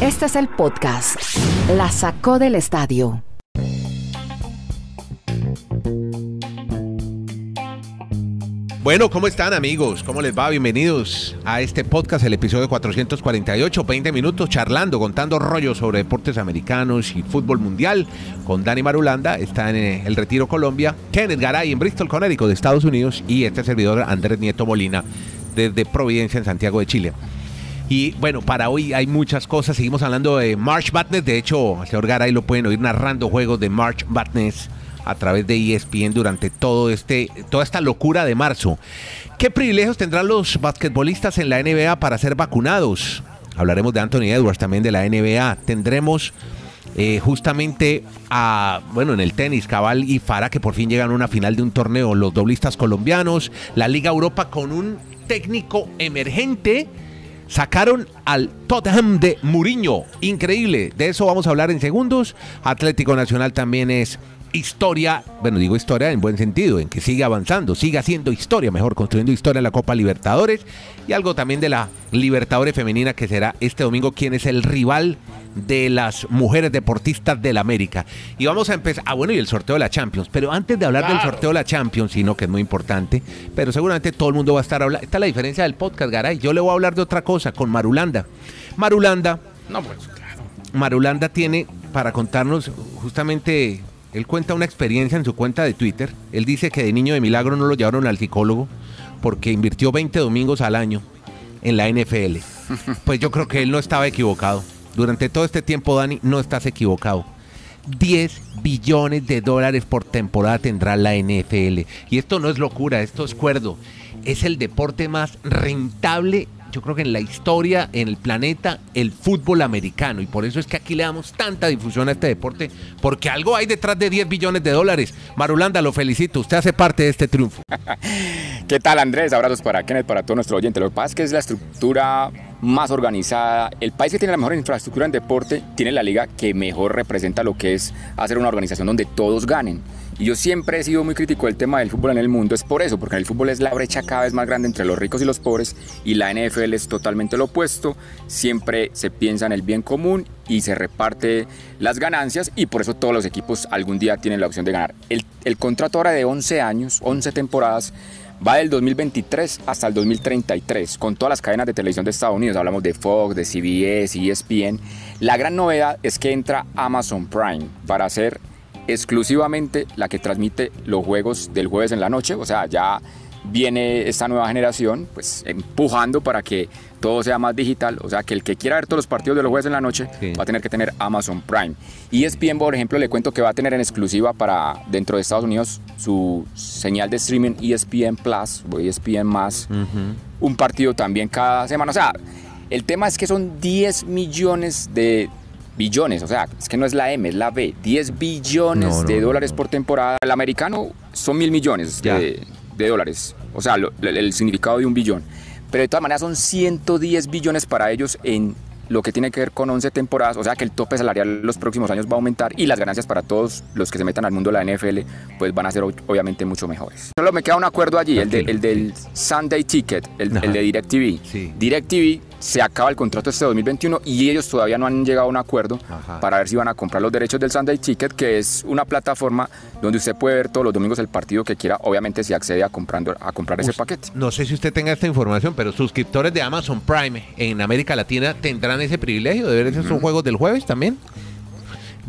Este 0.00 0.26
es 0.26 0.36
el 0.36 0.48
podcast. 0.48 1.16
La 1.76 1.90
sacó 1.90 2.38
del 2.38 2.54
estadio. 2.54 3.22
Bueno, 8.82 9.10
¿cómo 9.10 9.26
están 9.26 9.52
amigos? 9.52 10.02
¿Cómo 10.02 10.22
les 10.22 10.36
va? 10.36 10.48
Bienvenidos 10.48 11.36
a 11.44 11.60
este 11.60 11.84
podcast, 11.84 12.24
el 12.24 12.32
episodio 12.32 12.66
448, 12.68 13.84
20 13.84 14.10
minutos 14.10 14.48
charlando, 14.48 14.98
contando 14.98 15.38
rollos 15.38 15.78
sobre 15.78 15.98
deportes 15.98 16.38
americanos 16.38 17.14
y 17.14 17.22
fútbol 17.22 17.58
mundial 17.58 18.06
con 18.46 18.64
Dani 18.64 18.82
Marulanda, 18.82 19.36
está 19.36 19.68
en 19.68 19.76
eh, 19.76 20.02
el 20.06 20.16
Retiro 20.16 20.48
Colombia, 20.48 20.96
Kenneth 21.12 21.40
Garay 21.40 21.72
en 21.72 21.78
Bristol, 21.78 22.08
Connecticut 22.08 22.48
de 22.48 22.54
Estados 22.54 22.84
Unidos 22.84 23.22
y 23.28 23.44
este 23.44 23.62
servidor 23.64 24.02
Andrés 24.06 24.38
Nieto 24.38 24.64
Molina 24.64 25.04
desde 25.54 25.84
Providencia 25.84 26.38
en 26.38 26.44
Santiago 26.44 26.80
de 26.80 26.86
Chile. 26.86 27.12
Y 27.90 28.12
bueno, 28.12 28.40
para 28.40 28.70
hoy 28.70 28.92
hay 28.92 29.08
muchas 29.08 29.48
cosas. 29.48 29.76
Seguimos 29.76 30.02
hablando 30.02 30.36
de 30.36 30.56
March 30.56 30.92
Madness. 30.92 31.24
De 31.24 31.36
hecho, 31.36 31.82
el 31.82 31.88
señor 31.88 32.06
Garay 32.06 32.30
lo 32.30 32.42
pueden 32.42 32.66
oír 32.66 32.78
narrando 32.78 33.28
juegos 33.28 33.58
de 33.58 33.68
March 33.68 34.06
Madness 34.08 34.70
a 35.04 35.16
través 35.16 35.44
de 35.44 35.74
ESPN 35.74 36.14
durante 36.14 36.50
todo 36.50 36.88
este, 36.88 37.28
toda 37.50 37.64
esta 37.64 37.80
locura 37.80 38.24
de 38.24 38.36
marzo. 38.36 38.78
¿Qué 39.38 39.50
privilegios 39.50 39.96
tendrán 39.96 40.28
los 40.28 40.60
basquetbolistas 40.60 41.38
en 41.38 41.48
la 41.48 41.60
NBA 41.60 41.98
para 41.98 42.16
ser 42.16 42.36
vacunados? 42.36 43.24
Hablaremos 43.56 43.92
de 43.92 43.98
Anthony 43.98 44.30
Edwards 44.30 44.58
también 44.58 44.84
de 44.84 44.92
la 44.92 45.08
NBA. 45.08 45.56
Tendremos 45.64 46.32
eh, 46.94 47.18
justamente 47.18 48.04
a, 48.30 48.82
bueno, 48.92 49.14
en 49.14 49.20
el 49.20 49.32
tenis, 49.32 49.66
Cabal 49.66 50.04
y 50.04 50.20
Fara, 50.20 50.48
que 50.48 50.60
por 50.60 50.74
fin 50.74 50.90
llegan 50.90 51.10
a 51.10 51.14
una 51.14 51.26
final 51.26 51.56
de 51.56 51.62
un 51.62 51.72
torneo, 51.72 52.14
los 52.14 52.32
doblistas 52.32 52.76
colombianos, 52.76 53.50
la 53.74 53.88
Liga 53.88 54.10
Europa 54.10 54.48
con 54.48 54.70
un 54.70 54.98
técnico 55.26 55.88
emergente. 55.98 56.86
Sacaron 57.50 58.06
al 58.24 58.48
Tottenham 58.68 59.18
de 59.18 59.36
Muriño. 59.42 60.04
Increíble. 60.20 60.92
De 60.96 61.08
eso 61.08 61.26
vamos 61.26 61.48
a 61.48 61.50
hablar 61.50 61.72
en 61.72 61.80
segundos. 61.80 62.36
Atlético 62.62 63.16
Nacional 63.16 63.52
también 63.52 63.90
es 63.90 64.20
historia, 64.52 65.24
bueno, 65.42 65.58
digo 65.58 65.74
historia 65.74 66.12
en 66.12 66.20
buen 66.20 66.38
sentido, 66.38 66.78
en 66.78 66.88
que 66.88 67.00
sigue 67.00 67.24
avanzando, 67.24 67.74
sigue 67.74 67.98
haciendo 67.98 68.30
historia, 68.30 68.70
mejor 68.70 68.94
construyendo 68.94 69.32
historia 69.32 69.58
en 69.58 69.64
la 69.64 69.72
Copa 69.72 69.96
Libertadores 69.96 70.60
y 71.08 71.12
algo 71.12 71.34
también 71.34 71.60
de 71.60 71.68
la 71.68 71.88
Libertadores 72.12 72.74
femenina 72.74 73.14
que 73.14 73.26
será 73.26 73.56
este 73.58 73.82
domingo, 73.82 74.12
quien 74.12 74.32
es 74.32 74.46
el 74.46 74.62
rival 74.62 75.18
de 75.54 75.90
las 75.90 76.28
mujeres 76.30 76.72
deportistas 76.72 77.40
del 77.40 77.58
América. 77.58 78.06
Y 78.38 78.46
vamos 78.46 78.70
a 78.70 78.74
empezar, 78.74 79.04
ah 79.06 79.14
bueno, 79.14 79.32
y 79.32 79.38
el 79.38 79.46
sorteo 79.46 79.74
de 79.74 79.80
la 79.80 79.90
Champions, 79.90 80.28
pero 80.30 80.52
antes 80.52 80.78
de 80.78 80.86
hablar 80.86 81.08
del 81.08 81.20
sorteo 81.20 81.50
de 81.50 81.54
la 81.54 81.64
Champions, 81.64 82.12
sino 82.12 82.36
que 82.36 82.44
es 82.44 82.50
muy 82.50 82.60
importante, 82.60 83.22
pero 83.54 83.72
seguramente 83.72 84.12
todo 84.12 84.28
el 84.28 84.34
mundo 84.34 84.54
va 84.54 84.60
a 84.60 84.62
estar 84.62 84.82
hablando, 84.82 85.04
esta 85.04 85.18
es 85.18 85.20
la 85.20 85.26
diferencia 85.26 85.64
del 85.64 85.74
podcast, 85.74 86.10
Garay, 86.10 86.38
yo 86.38 86.52
le 86.52 86.60
voy 86.60 86.70
a 86.70 86.74
hablar 86.74 86.94
de 86.94 87.02
otra 87.02 87.22
cosa 87.22 87.52
con 87.52 87.70
Marulanda. 87.70 88.26
Marulanda, 88.76 89.40
no, 89.68 89.82
pues 89.82 89.98
claro. 90.08 90.42
Marulanda 90.72 91.28
tiene 91.28 91.66
para 91.92 92.12
contarnos 92.12 92.70
justamente 92.96 93.82
él 94.12 94.26
cuenta 94.26 94.54
una 94.54 94.64
experiencia 94.64 95.16
en 95.16 95.24
su 95.24 95.34
cuenta 95.34 95.62
de 95.62 95.72
Twitter. 95.72 96.10
Él 96.32 96.44
dice 96.44 96.70
que 96.70 96.82
de 96.82 96.92
niño 96.92 97.14
de 97.14 97.20
milagro 97.20 97.56
no 97.56 97.66
lo 97.66 97.74
llevaron 97.74 98.06
al 98.06 98.18
psicólogo 98.18 98.68
porque 99.22 99.52
invirtió 99.52 99.92
20 99.92 100.18
domingos 100.18 100.60
al 100.60 100.74
año 100.74 101.02
en 101.62 101.76
la 101.76 101.88
NFL. 101.88 102.38
Pues 103.04 103.20
yo 103.20 103.30
creo 103.30 103.46
que 103.46 103.62
él 103.62 103.70
no 103.70 103.78
estaba 103.78 104.06
equivocado. 104.06 104.64
Durante 104.94 105.28
todo 105.28 105.44
este 105.44 105.62
tiempo, 105.62 105.96
Dani, 105.96 106.18
no 106.22 106.40
estás 106.40 106.66
equivocado. 106.66 107.24
10 107.98 108.62
billones 108.62 109.26
de 109.26 109.40
dólares 109.40 109.84
por 109.84 110.04
temporada 110.04 110.58
tendrá 110.58 110.96
la 110.96 111.14
NFL. 111.14 111.80
Y 112.10 112.18
esto 112.18 112.38
no 112.38 112.50
es 112.50 112.58
locura, 112.58 113.02
esto 113.02 113.24
es 113.24 113.34
cuerdo. 113.34 113.76
Es 114.24 114.44
el 114.44 114.58
deporte 114.58 115.08
más 115.08 115.38
rentable 115.42 116.46
yo 116.70 116.82
creo 116.82 116.94
que 116.94 117.02
en 117.02 117.12
la 117.12 117.20
historia, 117.20 117.88
en 117.92 118.08
el 118.08 118.16
planeta, 118.16 118.78
el 118.94 119.10
fútbol 119.10 119.62
americano. 119.62 120.20
Y 120.20 120.26
por 120.26 120.44
eso 120.44 120.60
es 120.60 120.66
que 120.66 120.76
aquí 120.76 120.94
le 120.94 121.02
damos 121.02 121.32
tanta 121.32 121.66
difusión 121.66 122.08
a 122.08 122.12
este 122.12 122.28
deporte, 122.28 122.70
porque 123.00 123.28
algo 123.28 123.56
hay 123.56 123.66
detrás 123.66 123.98
de 123.98 124.10
10 124.10 124.28
billones 124.28 124.62
de 124.62 124.70
dólares. 124.70 125.14
Marulanda, 125.36 125.82
lo 125.82 125.92
felicito, 125.92 126.40
usted 126.40 126.58
hace 126.58 126.72
parte 126.72 127.04
de 127.04 127.08
este 127.10 127.28
triunfo. 127.28 127.62
¿Qué 128.68 128.78
tal 128.78 128.98
Andrés? 128.98 129.32
Abrazos 129.32 129.62
para 129.62 129.84
Kenneth, 129.84 130.06
para 130.06 130.22
todo 130.22 130.36
nuestro 130.36 130.56
oyente. 130.56 130.80
Lo 130.80 130.90
que 130.90 130.94
pasa 130.94 131.06
es 131.06 131.14
que 131.14 131.22
es 131.24 131.32
la 131.32 131.40
estructura 131.40 132.30
más 132.60 132.90
organizada. 132.90 133.70
El 133.80 133.92
país 133.92 134.12
que 134.12 134.18
tiene 134.18 134.32
la 134.32 134.38
mejor 134.38 134.54
infraestructura 134.54 135.06
en 135.06 135.12
deporte 135.12 135.62
tiene 135.76 135.92
la 135.92 136.02
liga 136.02 136.26
que 136.26 136.54
mejor 136.54 136.94
representa 136.94 137.42
lo 137.42 137.56
que 137.56 137.74
es 137.74 137.92
hacer 138.16 138.38
una 138.38 138.48
organización 138.48 138.86
donde 138.86 139.04
todos 139.04 139.46
ganen. 139.46 139.82
Y 140.18 140.26
yo 140.26 140.36
siempre 140.36 140.78
he 140.78 140.84
sido 140.84 141.02
muy 141.02 141.14
crítico 141.14 141.46
del 141.46 141.56
tema 141.56 141.78
del 141.78 141.88
fútbol 141.88 142.10
en 142.10 142.18
el 142.18 142.28
mundo, 142.28 142.54
es 142.54 142.62
por 142.62 142.82
eso, 142.82 142.98
porque 142.98 143.16
en 143.16 143.20
el 143.20 143.26
fútbol 143.26 143.48
es 143.48 143.58
la 143.58 143.72
brecha 143.72 144.02
cada 144.02 144.24
vez 144.24 144.34
más 144.34 144.46
grande 144.46 144.68
entre 144.68 144.84
los 144.84 144.98
ricos 144.98 145.22
y 145.22 145.24
los 145.24 145.38
pobres 145.38 145.74
y 146.04 146.12
la 146.12 146.30
NFL 146.30 146.74
es 146.74 146.88
totalmente 146.88 147.38
lo 147.38 147.44
opuesto, 147.44 147.96
siempre 148.26 148.90
se 148.92 149.10
piensa 149.10 149.46
en 149.46 149.52
el 149.52 149.62
bien 149.62 149.80
común 149.80 150.26
y 150.46 150.60
se 150.60 150.74
reparte 150.74 151.46
las 151.78 151.98
ganancias 151.98 152.52
y 152.54 152.66
por 152.66 152.82
eso 152.82 152.92
todos 152.92 153.14
los 153.14 153.24
equipos 153.24 153.66
algún 153.70 153.98
día 153.98 154.18
tienen 154.18 154.40
la 154.40 154.46
opción 154.46 154.66
de 154.66 154.72
ganar. 154.72 154.94
El, 155.08 155.24
el 155.44 155.56
contrato 155.56 155.96
ahora 155.96 156.10
de 156.10 156.26
11 156.26 156.60
años, 156.60 157.00
11 157.02 157.32
temporadas, 157.32 157.94
va 158.46 158.56
del 158.56 158.70
2023 158.70 159.60
hasta 159.66 159.86
el 159.86 159.94
2033 159.94 160.98
con 160.98 161.16
todas 161.16 161.30
las 161.30 161.42
cadenas 161.42 161.66
de 161.66 161.74
televisión 161.74 162.04
de 162.04 162.10
Estados 162.10 162.36
Unidos. 162.36 162.56
Hablamos 162.56 162.82
de 162.82 162.94
Fox, 162.94 163.34
de 163.34 163.44
CBS, 163.44 164.18
ESPN. 164.18 164.80
La 165.20 165.36
gran 165.36 165.56
novedad 165.56 165.98
es 166.02 166.18
que 166.18 166.32
entra 166.32 166.66
Amazon 166.74 167.26
Prime 167.26 167.66
para 167.86 168.06
hacer 168.06 168.40
exclusivamente 168.86 169.86
la 169.96 170.08
que 170.08 170.18
transmite 170.18 170.72
los 170.86 171.04
juegos 171.04 171.52
del 171.52 171.68
jueves 171.68 171.92
en 171.92 172.00
la 172.00 172.08
noche, 172.08 172.34
o 172.34 172.44
sea, 172.46 172.66
ya 172.66 173.00
viene 173.44 174.08
esta 174.08 174.28
nueva 174.28 174.46
generación 174.48 175.08
pues 175.12 175.42
empujando 175.46 176.20
para 176.20 176.42
que 176.42 176.68
todo 177.00 177.22
sea 177.22 177.38
más 177.38 177.56
digital, 177.56 177.98
o 178.02 178.10
sea 178.10 178.22
que 178.22 178.34
el 178.34 178.42
que 178.42 178.56
quiera 178.56 178.76
ver 178.76 178.86
todos 178.86 178.98
los 178.98 179.06
partidos 179.06 179.36
de 179.36 179.42
los 179.42 179.50
jueves 179.50 179.66
en 179.66 179.72
la 179.72 179.80
noche 179.80 180.06
va 180.38 180.42
a 180.42 180.46
tener 180.46 180.60
que 180.60 180.68
tener 180.68 180.92
Amazon 180.98 181.40
Prime. 181.40 181.74
Y 182.10 182.24
ESPN, 182.24 182.58
por 182.58 182.74
ejemplo, 182.74 182.98
le 182.98 183.08
cuento 183.08 183.32
que 183.32 183.40
va 183.40 183.50
a 183.50 183.54
tener 183.54 183.72
en 183.72 183.80
exclusiva 183.80 184.34
para 184.34 184.74
dentro 184.90 185.16
de 185.16 185.22
Estados 185.22 185.44
Unidos 185.44 185.80
su 185.96 186.46
señal 186.54 187.08
de 187.08 187.16
streaming 187.16 187.52
ESPN 187.62 188.16
Plus 188.16 188.64
o 188.70 188.78
ESPN 188.78 189.26
más, 189.26 189.68
un 190.40 190.56
partido 190.56 190.92
también 190.92 191.28
cada 191.28 191.66
semana, 191.68 191.90
o 191.90 191.94
sea, 191.94 192.12
el 192.68 192.84
tema 192.84 193.08
es 193.08 193.18
que 193.18 193.26
son 193.26 193.60
10 193.60 194.04
millones 194.04 194.90
de 194.94 195.28
billones, 195.76 196.22
o 196.22 196.26
sea, 196.26 196.46
es 196.58 196.68
que 196.68 196.76
no 196.76 196.84
es 196.84 196.92
la 196.92 197.10
M, 197.12 197.28
es 197.28 197.34
la 197.34 197.50
B, 197.50 197.74
10 197.82 198.18
billones 198.18 199.06
de 199.06 199.20
dólares 199.20 199.52
por 199.52 199.68
temporada. 199.68 200.18
El 200.20 200.30
americano 200.30 200.90
son 201.12 201.38
mil 201.38 201.50
millones 201.50 202.02
de, 202.02 202.46
dólares, 202.88 203.34
o 203.54 203.60
sea, 203.62 203.76
el 203.76 204.32
significado 204.32 204.78
de 204.78 204.86
un 204.86 204.94
billón. 204.94 205.22
Pero 205.70 205.82
de 205.82 205.88
todas 205.88 206.02
maneras 206.02 206.20
son 206.20 206.36
110 206.36 207.28
billones 207.28 207.66
para 207.66 207.90
ellos 207.92 208.18
en 208.24 208.56
lo 208.90 209.02
que 209.02 209.12
tiene 209.12 209.30
que 209.30 209.38
ver 209.38 209.52
con 209.52 209.70
11 209.70 209.92
temporadas, 209.92 210.36
o 210.36 210.42
sea 210.42 210.56
que 210.56 210.64
el 210.64 210.72
tope 210.72 210.98
salarial 210.98 211.42
los 211.42 211.58
próximos 211.58 211.90
años 211.92 212.06
va 212.06 212.12
a 212.12 212.14
aumentar 212.16 212.52
y 212.58 212.66
las 212.66 212.78
ganancias 212.78 213.06
para 213.06 213.22
todos 213.22 213.62
los 213.74 213.88
que 213.90 213.98
se 213.98 214.04
metan 214.04 214.24
al 214.24 214.32
mundo 214.32 214.50
de 214.50 214.64
la 214.64 214.76
NFL 214.76 214.98
pues 215.38 215.54
van 215.54 215.66
a 215.66 215.70
ser 215.70 215.84
obviamente 215.84 216.44
mucho 216.44 216.66
mejores. 216.66 217.12
Solo 217.16 217.30
me 217.32 217.44
queda 217.44 217.56
un 217.56 217.62
acuerdo 217.62 218.00
allí, 218.00 218.18
el, 218.18 218.34
el, 218.34 218.60
del 218.60 218.92
Sunday 219.12 219.62
Ticket, 219.62 220.08
el, 220.18 220.36
el 220.42 220.52
de 220.52 220.60
DirecTV. 220.60 221.20
Sí. 221.24 221.54
DirecTV 221.56 222.29
se 222.40 222.60
acaba 222.60 222.90
el 222.90 222.96
contrato 222.96 223.30
este 223.30 223.44
2021 223.44 224.00
y 224.04 224.28
ellos 224.28 224.48
todavía 224.48 224.78
no 224.78 224.86
han 224.86 225.04
llegado 225.04 225.26
a 225.26 225.30
un 225.30 225.36
acuerdo 225.36 225.78
para 226.20 226.38
ver 226.38 226.48
si 226.48 226.56
van 226.56 226.66
a 226.68 226.74
comprar 226.74 227.00
los 227.00 227.12
derechos 227.12 227.38
del 227.38 227.50
Sunday 227.50 227.78
Ticket, 227.78 228.12
que 228.12 228.38
es 228.38 228.64
una 228.66 228.84
plataforma 228.84 229.48
donde 229.80 229.98
usted 229.98 230.16
puede 230.16 230.36
ver 230.36 230.48
todos 230.48 230.64
los 230.64 230.72
domingos 230.72 230.98
el 230.98 231.08
partido 231.08 231.44
que 231.44 231.54
quiera, 231.54 231.78
obviamente 231.82 232.24
si 232.24 232.32
accede 232.32 232.64
a, 232.64 232.68
comprando, 232.68 233.14
a 233.20 233.30
comprar 233.30 233.60
ese 233.60 233.72
paquete. 233.72 234.08
No 234.14 234.30
sé 234.30 234.46
si 234.46 234.54
usted 234.54 234.72
tenga 234.72 234.90
esta 234.90 235.06
información, 235.06 235.54
pero 235.54 235.70
suscriptores 235.70 236.32
de 236.32 236.42
Amazon 236.42 236.80
Prime 236.80 237.24
en 237.36 237.60
América 237.60 237.94
Latina 237.94 238.34
tendrán 238.34 238.80
ese 238.80 238.98
privilegio 238.98 239.46
de 239.46 239.62
ver 239.62 239.66
esos 239.68 240.00
juegos 240.00 240.24
del 240.24 240.36
jueves 240.36 240.64
también 240.64 240.98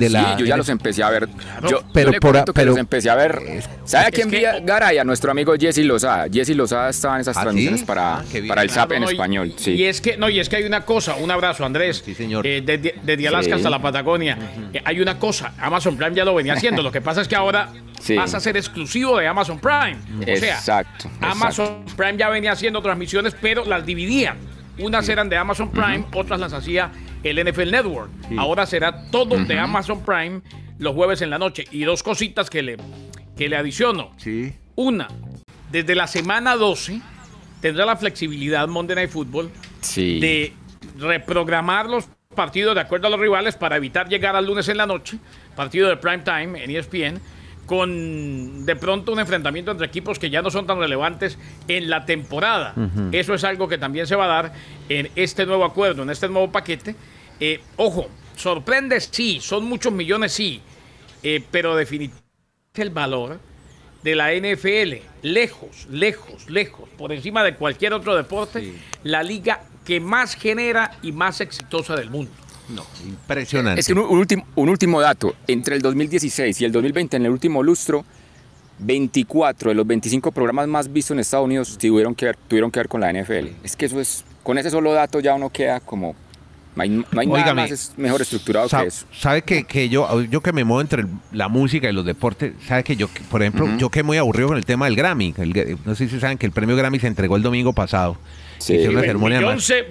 sí, 0.10 0.18
yo 0.38 0.46
ya 0.46 0.58
los 0.58 0.70
empecé 0.70 1.04
a 1.04 1.10
ver. 1.10 1.28
Yo, 1.70 1.82
pero 1.94 2.12
por, 2.20 2.54
que 2.54 2.66
los 2.66 2.78
empecé 2.78 3.10
a 3.10 3.16
ver. 3.16 3.42
¿Sabe 3.86 4.08
a 4.08 4.12
quién 4.12 4.28
envía 4.28 4.60
Garay? 4.60 4.98
A 4.98 5.04
nuestro 5.04 5.32
amigo 5.32 5.54
Jesse 5.60 5.80
Lozada. 5.80 6.28
Jesse 6.32 6.56
Lozada 6.56 6.90
estaba 6.90 7.16
en 7.16 7.22
esas 7.22 7.38
¿Ah, 7.38 7.42
transmisiones 7.42 7.84
para, 7.84 8.18
ah, 8.18 8.24
para 8.48 8.62
el 8.62 8.70
SAP 8.70 8.94
en 8.94 9.04
español. 9.04 9.54
Sí. 9.58 9.72
Y 9.74 9.86
es 9.86 10.02
que 10.02 10.18
no, 10.18 10.30
y 10.30 10.40
es 10.40 10.50
que 10.50 10.58
hay 10.58 10.64
una 10.64 10.86
cosa, 10.86 11.16
un 11.16 11.32
abrazo, 11.32 11.66
Andrés. 11.66 12.02
Sí, 12.06 12.14
señor. 12.16 12.46
Eh, 12.46 12.62
desde, 12.62 13.28
Alaska 13.28 13.56
hasta 13.56 13.70
la 13.70 13.82
Patagonia. 13.82 14.38
Eh, 14.74 14.82
hay 14.84 15.00
una 15.00 15.20
cosa, 15.20 15.54
Amazon 15.60 15.98
Prime 15.98 16.16
ya 16.16 16.26
lo 16.26 16.36
venía 16.36 16.54
haciendo. 16.54 16.82
lo 16.82 16.92
que 16.92 17.02
pasa 17.02 17.22
es 17.22 17.28
que 17.28 17.36
ahora 17.36 17.70
pasa 18.16 18.38
a 18.38 18.40
ser 18.40 18.58
exclusivo 18.58 19.18
de 19.18 19.28
Amazon 19.28 19.60
Prime. 19.60 19.98
O 20.22 20.38
sea, 20.38 20.56
exacto, 20.56 21.10
Amazon 21.22 21.86
Prime 21.96 22.18
ya 22.18 22.30
venía 22.30 22.52
haciendo 22.52 22.82
transmisiones, 22.82 23.36
pero 23.40 23.66
las 23.66 23.86
dividían. 23.86 24.38
Unas 24.80 25.08
eran 25.10 25.30
de 25.30 25.38
Amazon 25.38 25.70
Prime, 25.72 26.06
otras 26.14 26.40
las 26.40 26.54
hacía 26.54 26.92
el 27.24 27.44
NFL 27.44 27.72
Network. 27.72 28.12
Ahora 28.38 28.66
será 28.66 29.10
todo 29.12 29.38
de 29.38 29.60
Amazon 29.60 30.04
Prime 30.04 30.42
los 30.80 30.96
jueves 30.96 31.22
en 31.22 31.30
la 31.30 31.38
noche. 31.38 31.66
Y 31.72 31.84
dos 31.84 32.04
cositas 32.04 32.50
que 32.50 32.62
le, 32.62 32.78
que 33.38 33.50
le 33.50 33.56
adiciono. 33.56 34.12
Sí. 34.18 34.54
Una, 34.76 35.08
desde 35.72 35.96
la 35.96 36.08
semana 36.08 36.56
12 36.56 37.02
tendrá 37.62 37.86
la 37.86 37.96
flexibilidad 37.96 38.68
Monday 38.68 38.96
Night 38.96 39.10
Football 39.12 39.52
de 39.96 40.54
reprogramar 40.98 41.88
los 41.88 42.08
partidos 42.36 42.76
de 42.76 42.82
acuerdo 42.82 43.08
a 43.08 43.10
los 43.10 43.20
rivales 43.20 43.56
para 43.56 43.78
evitar 43.78 44.10
llegar 44.10 44.36
al 44.36 44.46
lunes 44.46 44.68
en 44.70 44.78
la 44.78 44.86
noche, 44.86 45.18
partido 45.56 45.90
de 45.90 45.98
prime 45.98 46.20
time 46.20 46.64
en 46.64 46.72
ESPN, 46.72 47.22
con 47.66 48.66
de 48.66 48.76
pronto 48.76 49.12
un 49.14 49.20
enfrentamiento 49.20 49.72
entre 49.72 49.88
equipos 49.88 50.20
que 50.20 50.30
ya 50.30 50.42
no 50.42 50.50
son 50.50 50.66
tan 50.66 50.80
relevantes 50.80 51.38
en 51.68 51.90
la 51.90 52.06
temporada. 52.06 52.74
Eso 53.12 53.34
es 53.34 53.44
algo 53.44 53.68
que 53.68 53.78
también 53.78 54.08
se 54.08 54.16
va 54.16 54.26
a 54.26 54.44
dar 54.44 54.54
en 55.00 55.10
este 55.16 55.46
nuevo 55.46 55.64
acuerdo, 55.64 56.04
en 56.04 56.10
este 56.10 56.28
nuevo 56.28 56.52
paquete. 56.52 56.96
Eh, 57.40 57.62
ojo, 57.78 58.08
sorprende, 58.36 59.00
sí, 59.00 59.40
son 59.42 59.66
muchos 59.66 59.94
millones, 59.94 60.34
sí, 60.34 60.62
eh, 61.24 61.44
pero 61.50 61.76
definitivamente 61.76 62.22
el 62.76 62.90
valor 62.90 63.40
de 64.04 64.16
la 64.16 64.34
NFL, 64.34 65.02
lejos, 65.22 65.88
lejos, 65.90 66.50
lejos, 66.50 66.90
por 66.98 67.12
encima 67.12 67.44
de 67.44 67.56
cualquier 67.56 67.94
otro 67.94 68.16
deporte, 68.16 68.74
la 69.04 69.24
liga 69.24 69.64
que 69.86 70.00
más 70.00 70.36
genera 70.36 70.98
y 71.02 71.12
más 71.12 71.40
exitosa 71.42 71.96
del 71.96 72.10
mundo. 72.10 72.32
No, 72.70 72.86
impresionante. 73.06 73.80
Es 73.82 73.88
que 73.88 73.94
un, 73.94 74.00
último, 74.00 74.46
un 74.56 74.70
último 74.70 75.02
dato, 75.02 75.36
entre 75.48 75.76
el 75.76 75.82
2016 75.82 76.62
y 76.62 76.66
el 76.66 76.72
2020, 76.72 77.18
en 77.18 77.26
el 77.26 77.32
último 77.32 77.64
lustro, 77.64 78.06
24 78.80 79.70
de 79.70 79.76
los 79.76 79.86
25 79.86 80.32
programas 80.32 80.68
más 80.68 80.92
vistos 80.92 81.12
en 81.12 81.20
Estados 81.20 81.46
Unidos 81.46 81.78
tuvieron 81.78 82.16
que 82.16 82.26
ver, 82.26 82.38
tuvieron 82.48 82.72
que 82.72 82.80
ver 82.80 82.88
con 82.88 83.02
la 83.02 83.12
NFL. 83.14 83.50
Es 83.64 83.76
que 83.76 83.86
eso 83.86 84.00
es, 84.00 84.24
con 84.44 84.58
ese 84.58 84.70
solo 84.70 84.94
dato 84.94 85.20
ya 85.20 85.34
uno 85.34 85.50
queda 85.50 85.80
como 85.80 86.16
no 86.76 86.84
hay, 86.84 87.28
nada 87.28 87.54
más 87.54 87.94
mejor 87.98 88.22
estructurado 88.22 88.70
que 88.70 88.88
eso. 88.88 89.06
¿Sabe 89.14 89.42
que, 89.42 89.66
que, 89.66 89.90
yo, 89.90 90.22
yo 90.24 90.42
que 90.42 90.54
me 90.54 90.64
muevo 90.64 90.82
entre 90.82 91.06
la 91.34 91.50
música 91.50 91.90
y 91.90 91.94
los 91.94 92.06
deportes, 92.06 92.54
sabe 92.66 92.84
que 92.84 92.96
yo, 92.96 93.10
por 93.30 93.42
ejemplo, 93.42 93.68
yo 93.78 93.90
que 93.90 94.04
muy 94.04 94.18
aburrido 94.18 94.50
con 94.50 94.58
el 94.58 94.66
tema 94.66 94.86
del 94.86 94.96
Grammy. 94.96 95.34
no 95.86 95.96
sé 95.96 96.08
si 96.08 96.20
saben 96.20 96.38
que 96.38 96.46
el 96.46 96.54
premio 96.54 96.76
Grammy 96.78 97.00
se 97.00 97.08
entregó 97.08 97.36
el 97.36 97.44
domingo 97.44 97.74
pasado. 97.74 98.18
Sí. 98.62 98.78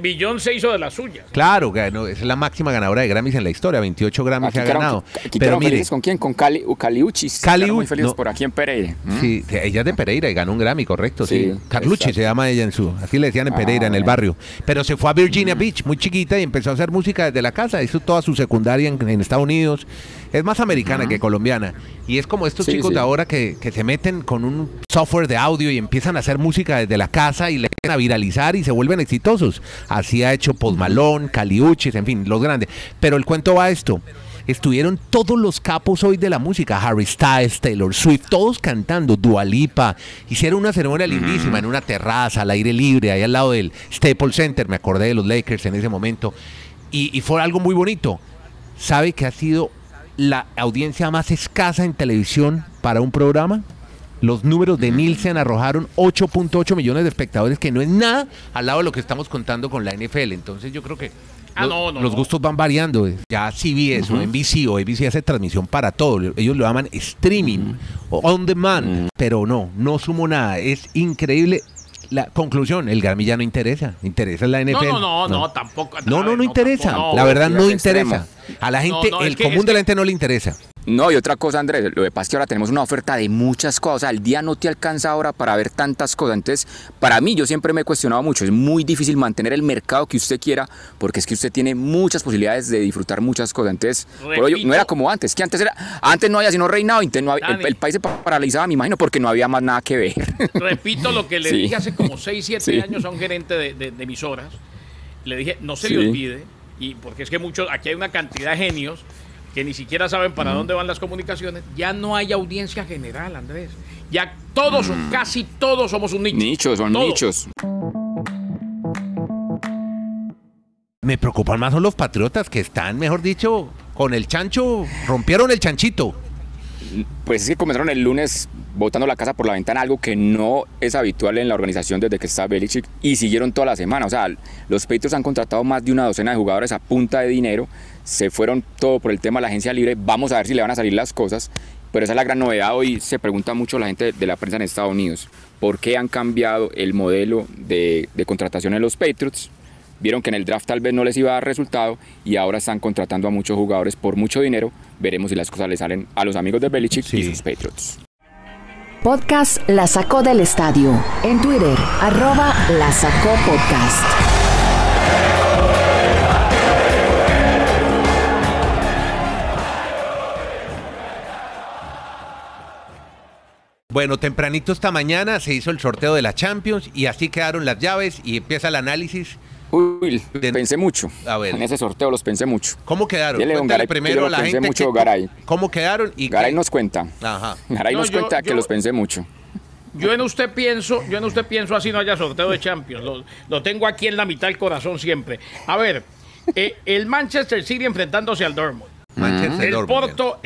Billón 0.01 0.41
se 0.41 0.55
hizo 0.55 0.73
de 0.73 0.79
las 0.79 0.95
suyas. 0.95 1.27
Claro, 1.33 1.75
es 2.07 2.23
la 2.23 2.37
máxima 2.37 2.73
ganadora 2.73 3.03
de 3.03 3.09
Grammys 3.09 3.35
en 3.35 3.45
la 3.45 3.51
historia. 3.51 3.81
28 3.81 4.25
Grammys 4.25 4.53
se 4.53 4.61
ha 4.61 4.65
ganado. 4.65 5.05
Pero 5.39 5.59
mire, 5.59 5.85
¿con 5.87 6.01
quién? 6.01 6.19
Con 6.19 6.35
Cali, 6.35 6.65
Caliuchis. 6.79 7.41
Cali 7.41 7.71
muy 7.71 7.87
feliz 7.87 8.13
por 8.15 8.29
aquí 8.29 8.45
en 8.45 8.51
Pereira. 8.51 8.95
Sí, 9.21 9.45
ella 9.51 9.81
es 9.81 9.85
de 9.85 9.95
Pereira 9.95 10.31
y 10.31 10.35
ganó 10.35 10.53
un 10.53 10.59
Grammy, 10.59 10.85
correcto. 10.85 11.27
Sí. 11.27 11.53
Carlucci 11.69 12.13
se 12.13 12.23
llama 12.23 12.49
ella 12.49 12.65
en 12.65 12.73
su. 12.73 12.91
Así 13.03 13.19
le 13.19 13.29
decían 13.29 13.49
en 13.49 13.55
Pereira, 13.55 13.87
en 13.87 13.95
el 13.95 14.03
ah, 14.03 14.07
barrio. 14.07 14.37
Pero 14.65 14.85
se 14.85 14.97
fue 14.97 15.11
a 15.11 15.13
Virginia 15.13 15.55
Beach, 15.55 15.85
muy 15.85 15.97
chiquita, 15.97 16.39
y 16.39 16.43
empezó 16.43 16.71
a 16.71 16.75
hacer 16.75 16.91
música 16.91 17.27
desde 17.27 17.43
la 17.43 17.53
casa. 17.53 17.83
Hizo 17.83 18.01
toda 18.01 18.23
su 18.23 18.35
secundaria 18.35 18.89
en 18.89 19.21
Estados 19.21 19.45
Unidos 19.45 19.87
es 20.33 20.45
más 20.45 20.61
americana 20.61 21.09
que 21.09 21.19
colombiana. 21.19 21.75
Y 22.07 22.19
es 22.19 22.27
como 22.27 22.47
estos 22.47 22.67
chicos 22.67 22.91
de 22.91 22.99
ahora 22.99 23.27
que, 23.27 23.57
se 23.73 23.85
meten 23.85 24.23
con 24.23 24.45
un 24.45 24.71
software 24.91 25.29
de 25.29 25.37
audio 25.37 25.71
y 25.71 25.79
empiezan 25.79 26.17
a 26.17 26.21
hacer 26.21 26.39
música 26.39 26.79
desde 26.79 26.99
la 26.99 27.09
casa 27.09 27.51
y 27.51 27.59
le 27.59 27.69
a 27.89 27.97
viralizar 27.97 28.57
y 28.57 28.65
se 28.65 28.71
vuelven 28.71 29.01
exitosos. 29.01 29.63
Así 29.89 30.23
ha 30.23 30.33
hecho 30.33 30.55
Post 30.55 30.79
Malone, 30.79 31.29
Caliuchis, 31.31 31.95
en 31.95 32.07
fin, 32.07 32.25
los 32.29 32.43
grandes. 32.43 32.69
Pero 33.01 33.17
el 33.17 33.25
cuento 33.25 33.55
va 33.55 33.65
a 33.65 33.71
esto. 33.71 34.01
Estuvieron 34.47 34.99
todos 35.11 35.39
los 35.39 35.61
capos 35.61 36.03
hoy 36.03 36.17
de 36.17 36.31
la 36.31 36.39
música, 36.39 36.81
Harry 36.81 37.07
Styles, 37.07 37.61
Taylor 37.61 37.95
Swift, 37.95 38.27
todos 38.29 38.59
cantando, 38.59 39.17
Dualipa, 39.17 39.97
hicieron 40.29 40.61
una 40.61 40.73
ceremonia 40.73 41.07
lindísima 41.07 41.59
en 41.59 41.67
una 41.67 41.81
terraza 41.81 42.43
al 42.43 42.51
aire 42.51 42.73
libre, 42.73 43.13
ahí 43.13 43.23
al 43.23 43.33
lado 43.33 43.53
del 43.53 43.73
Staples 43.93 44.35
Center, 44.35 44.69
me 44.69 44.77
acordé 44.77 45.09
de 45.09 45.15
los 45.15 45.27
Lakers 45.27 45.67
en 45.67 45.77
ese 45.77 45.89
momento, 45.89 46.35
y, 46.91 47.17
y 47.17 47.21
fue 47.21 47.41
algo 47.41 47.61
muy 47.61 47.75
bonito. 47.75 48.19
¿Sabe 48.77 49.13
que 49.13 49.27
ha 49.27 49.31
sido 49.31 49.71
la 50.21 50.45
audiencia 50.55 51.11
más 51.11 51.31
escasa 51.31 51.83
en 51.83 51.95
televisión 51.95 52.63
para 52.83 53.01
un 53.01 53.11
programa. 53.11 53.63
Los 54.21 54.45
números 54.45 54.79
de 54.79 54.91
Nielsen 54.91 55.39
arrojaron 55.39 55.89
8.8 55.97 56.77
millones 56.77 57.05
de 57.05 57.09
espectadores, 57.09 57.59
que 57.59 57.73
no 57.73 57.81
es 57.81 57.89
nada 57.89 58.29
al 58.53 58.67
lado 58.67 58.81
de 58.81 58.85
lo 58.85 58.93
que 58.93 59.01
estamos 59.01 59.31
contando 59.31 59.71
con 59.71 59.83
la 59.83 59.95
NFL. 59.95 60.33
Entonces 60.33 60.75
yo 60.75 60.83
creo 60.83 60.99
que 60.99 61.11
ah, 61.55 61.65
los, 61.65 62.15
gustos 62.15 62.39
van 62.39 62.55
variando. 62.55 63.09
Ya 63.31 63.51
CBS 63.51 64.13
uh 64.13 64.17
o 64.17 64.27
NBC 64.27 64.69
o 64.69 64.77
ABC 64.77 65.07
hace 65.07 65.23
transmisión 65.23 65.67
para 65.67 65.91
todo. 65.91 66.21
Ellos 66.37 66.55
lo 66.55 66.67
llaman 66.67 66.91
streaming 66.93 67.77
o 68.11 68.19
on 68.19 68.45
demand, 68.45 69.09
pero 69.17 69.47
no, 69.47 69.71
no 69.75 69.99
sumo 69.99 70.29
nada. 70.29 70.59
Es 70.59 70.91
increíble 70.93 71.63
la 72.11 72.27
conclusión, 72.27 72.89
el 72.89 73.01
Grammy 73.01 73.25
ya 73.25 73.37
no 73.37 73.43
interesa. 73.43 73.95
Interesa 74.03 74.47
la 74.47 74.61
NFL. 74.63 74.85
No, 74.89 75.01
no, 75.01 75.29
no, 75.29 75.51
tampoco. 75.51 75.99
No, 76.05 76.23
no, 76.23 76.37
no, 76.37 76.43
interesa. 76.43 76.97
la 77.15 77.25
verdad 77.25 77.49
no 77.49 77.71
interesa. 77.71 78.27
A 78.61 78.71
la 78.71 78.83
gente, 78.83 79.11
el 79.23 79.37
común 79.37 79.65
de 79.65 79.73
la 79.73 79.79
gente 79.79 79.95
no 79.95 80.05
le 80.05 80.13
interesa. 80.13 80.57
No, 80.91 81.13
y 81.13 81.15
otra 81.15 81.37
cosa, 81.37 81.61
Andrés, 81.61 81.85
lo 81.95 82.03
que 82.03 82.11
pasa 82.11 82.23
es 82.23 82.29
que 82.31 82.37
ahora 82.37 82.47
tenemos 82.47 82.69
una 82.69 82.83
oferta 82.83 83.15
de 83.17 83.29
muchas 83.29 83.79
cosas. 83.79 84.11
El 84.11 84.23
día 84.23 84.43
no 84.43 84.57
te 84.57 84.69
alcanza 84.69 85.11
ahora 85.11 85.33
para 85.33 85.55
ver 85.55 85.71
tantas 85.71 86.17
cosas. 86.17 86.35
Entonces, 86.35 86.67
para 86.99 87.21
mí, 87.21 87.37
yo 87.37 87.47
siempre 87.47 87.73
me 87.73 87.83
he 87.83 87.85
cuestionado 87.85 88.23
mucho. 88.25 88.45
Es 88.45 88.51
muy 88.51 88.83
difícil 88.83 89.17
mantener 89.17 89.53
el 89.53 89.63
mercado 89.63 90.07
que 90.07 90.17
usted 90.17 90.41
quiera 90.41 90.69
porque 90.99 91.21
es 91.21 91.27
que 91.27 91.35
usted 91.35 91.53
tiene 91.53 91.77
muchas 91.77 92.25
posibilidades 92.25 92.69
de 92.69 92.81
disfrutar 92.81 93.21
muchas 93.21 93.53
cosas. 93.53 93.71
Entonces, 93.71 94.09
no 94.65 94.75
era 94.75 94.85
como 94.85 95.09
antes, 95.09 95.35
que 95.35 95.45
antes 95.45 95.61
era, 95.61 95.75
antes 96.03 96.29
no 96.29 96.39
había 96.39 96.51
sino 96.51 96.67
reinado, 96.67 97.01
el, 97.03 97.77
país 97.77 97.95
se 97.95 98.01
paralizaba, 98.01 98.67
me 98.67 98.75
imagino, 98.75 98.97
porque 98.97 99.21
no 99.21 99.29
había 99.29 99.47
más 99.47 99.63
nada 99.63 99.83
que 99.83 99.97
ver. 99.97 100.15
Repito 100.55 101.13
lo 101.13 101.29
que 101.29 101.39
le 101.39 101.53
dije 101.53 101.77
hace 101.77 101.95
como 101.95 102.17
6, 102.17 102.45
7 102.45 102.83
años 102.83 103.05
a 103.05 103.11
un 103.11 103.19
gerente 103.19 103.55
de, 103.55 103.93
emisoras. 103.99 104.53
Le 105.25 105.37
dije, 105.37 105.59
no 105.61 105.77
se 105.77 105.91
le 105.91 105.99
olvide, 105.99 106.45
y 106.81 106.95
porque 106.95 107.23
es 107.23 107.31
que 107.31 107.39
muchos, 107.39 107.69
aquí 107.71 107.91
hay 107.91 107.95
una 107.95 108.09
cantidad 108.09 108.53
de 108.53 108.57
genios 108.57 109.05
que 109.55 109.65
ni 109.65 109.75
siquiera 109.75 110.09
saben 110.09 110.33
para 110.33 110.53
dónde 110.53 110.75
van 110.75 110.87
las 110.87 111.01
comunicaciones, 111.01 111.63
ya 111.77 111.93
no 111.93 112.17
hay 112.17 112.33
audiencia 112.33 112.85
general, 112.85 113.37
Andrés. 113.37 113.71
Ya 114.11 114.35
todos, 114.55 114.89
mm. 114.89 115.11
casi 115.11 115.45
todos 115.45 115.91
somos 115.91 116.13
un 116.13 116.23
nicho. 116.23 116.37
Nichos, 116.37 116.79
son 116.79 116.93
nichos. 116.93 117.49
Me 121.03 121.19
preocupan 121.19 121.59
más 121.59 121.73
son 121.73 121.83
los 121.83 121.95
patriotas 121.95 122.51
que 122.51 122.61
están, 122.61 122.99
mejor 122.99 123.23
dicho, 123.23 123.71
con 123.95 124.15
el 124.15 124.27
chancho, 124.27 124.87
rompieron 125.07 125.51
el 125.51 125.59
chanchito. 125.59 126.15
Pues 127.25 127.43
es 127.43 127.49
que 127.49 127.57
comenzaron 127.57 127.89
el 127.89 128.01
lunes 128.01 128.49
botando 128.77 129.07
la 129.07 129.17
casa 129.17 129.33
por 129.35 129.47
la 129.47 129.55
ventana, 129.55 129.81
algo 129.81 130.01
que 130.01 130.17
no 130.17 130.65
es 130.81 130.95
habitual 130.95 131.39
en 131.39 131.49
la 131.49 131.55
organización 131.55 132.01
desde 132.01 132.19
que 132.19 132.27
está 132.27 132.47
Belichick, 132.47 132.85
y 133.03 133.17
siguieron 133.17 133.53
toda 133.53 133.67
la 133.67 133.77
semana. 133.77 134.07
O 134.07 134.11
sea, 134.11 134.29
los 134.69 134.87
Patriots 134.87 135.15
han 135.15 135.23
contratado 135.23 135.65
más 135.65 135.85
de 135.85 135.93
una 135.93 136.05
docena 136.05 136.33
de 136.33 136.37
jugadores 136.37 136.73
a 136.73 136.79
punta 136.79 137.21
de 137.21 137.29
dinero 137.29 137.69
se 138.05 138.31
fueron 138.31 138.65
todo 138.79 139.01
por 139.01 139.11
el 139.11 139.21
tema 139.21 139.41
de 139.41 139.43
la 139.43 139.49
agencia 139.49 139.73
libre, 139.73 139.97
vamos 139.97 140.33
a 140.33 140.37
ver 140.37 140.47
si 140.47 140.55
le 140.55 140.63
van 140.63 140.71
a 140.71 140.75
salir 140.75 140.93
las 140.93 141.13
cosas, 141.13 141.51
pero 141.93 142.05
esa 142.05 142.13
es 142.13 142.17
la 142.17 142.25
gran 142.25 142.39
novedad. 142.39 142.77
Hoy 142.77 143.01
se 143.01 143.19
pregunta 143.19 143.55
mucho 143.55 143.79
la 143.79 143.87
gente 143.87 144.13
de 144.13 144.27
la 144.27 144.37
prensa 144.37 144.57
en 144.57 144.63
Estados 144.63 144.93
Unidos, 144.93 145.29
¿por 145.61 145.79
qué 145.79 145.97
han 145.97 146.09
cambiado 146.09 146.71
el 146.75 146.95
modelo 146.95 147.47
de, 147.57 148.09
contratación 148.27 148.75
en 148.75 148.83
los 148.83 148.97
Patriots? 148.97 149.51
Vieron 150.01 150.23
que 150.23 150.31
en 150.31 150.35
el 150.35 150.47
draft 150.47 150.67
tal 150.67 150.81
vez 150.81 150.95
no 150.95 151.05
les 151.05 151.17
iba 151.19 151.31
a 151.31 151.35
dar 151.35 151.45
resultado 151.45 151.99
y 152.25 152.37
ahora 152.37 152.57
están 152.57 152.79
contratando 152.79 153.29
a 153.29 153.31
muchos 153.31 153.57
jugadores 153.57 153.97
por 153.97 154.17
mucho 154.17 154.41
dinero. 154.41 154.73
Veremos 154.99 155.31
si 155.31 155.37
las 155.37 155.51
cosas 155.51 155.69
le 155.69 155.77
salen 155.77 156.07
a 156.15 156.25
los 156.25 156.37
amigos 156.37 156.63
de 156.63 156.71
Belichick 156.71 157.13
y 157.13 157.25
sus 157.25 157.43
Patriots. 157.43 157.99
Podcast 159.03 159.67
La 159.69 159.87
Sacó 159.87 160.23
del 160.23 160.41
Estadio. 160.41 160.93
En 161.23 161.41
Twitter, 161.41 161.77
arroba 162.01 162.55
La 162.79 162.93
Sacó 162.93 163.31
Podcast. 163.47 164.30
Bueno, 173.91 174.19
tempranito 174.19 174.71
esta 174.71 174.93
mañana 174.93 175.41
se 175.41 175.53
hizo 175.53 175.73
el 175.73 175.81
sorteo 175.81 176.15
de 176.15 176.23
la 176.23 176.33
Champions 176.33 176.91
y 176.95 177.07
así 177.07 177.29
quedaron 177.29 177.65
las 177.65 177.81
llaves 177.81 178.21
y 178.23 178.37
empieza 178.37 178.69
el 178.69 178.77
análisis. 178.77 179.37
Uy, 179.73 180.21
pensé 180.53 180.77
mucho. 180.77 181.11
A 181.27 181.39
ver. 181.39 181.57
En 181.57 181.63
ese 181.63 181.77
sorteo 181.77 182.09
los 182.09 182.23
pensé 182.23 182.47
mucho. 182.47 182.77
¿Cómo 182.85 183.09
quedaron? 183.09 183.67
Garay, 183.67 183.89
primero 183.89 184.29
la 184.29 184.39
pensé 184.39 184.61
mucho, 184.61 184.93
Garay. 184.93 185.29
¿Cómo 185.45 185.71
quedaron? 185.71 186.13
Y 186.17 186.29
Garay 186.29 186.55
nos 186.55 186.71
cuenta. 186.71 187.09
Ajá. 187.21 187.57
Garay 187.69 187.95
nos 187.97 188.13
cuenta 188.13 188.43
que 188.43 188.55
los 188.55 188.69
pensé 188.69 188.93
mucho. 188.93 189.27
Yo 189.95 190.13
en 190.13 190.21
usted 190.21 190.51
pienso, 190.55 191.03
yo 191.09 191.19
en 191.19 191.25
usted 191.25 191.45
pienso 191.47 191.75
así 191.75 191.91
no 191.91 191.99
haya 191.99 192.17
sorteo 192.17 192.49
de 192.49 192.61
Champions. 192.61 193.25
Lo, 193.49 193.63
tengo 193.63 193.89
aquí 193.89 194.07
en 194.07 194.17
la 194.17 194.25
mitad 194.25 194.47
del 194.47 194.57
corazón 194.57 195.01
siempre. 195.01 195.41
A 195.67 195.77
ver, 195.77 196.05
eh, 196.55 196.77
el 196.87 197.07
Manchester 197.07 197.65
City 197.65 197.87
enfrentándose 197.87 198.45
al 198.45 198.55
Dortmund. 198.55 198.91
Manchester 199.17 199.69
el 199.69 199.87
Porto, 199.87 200.41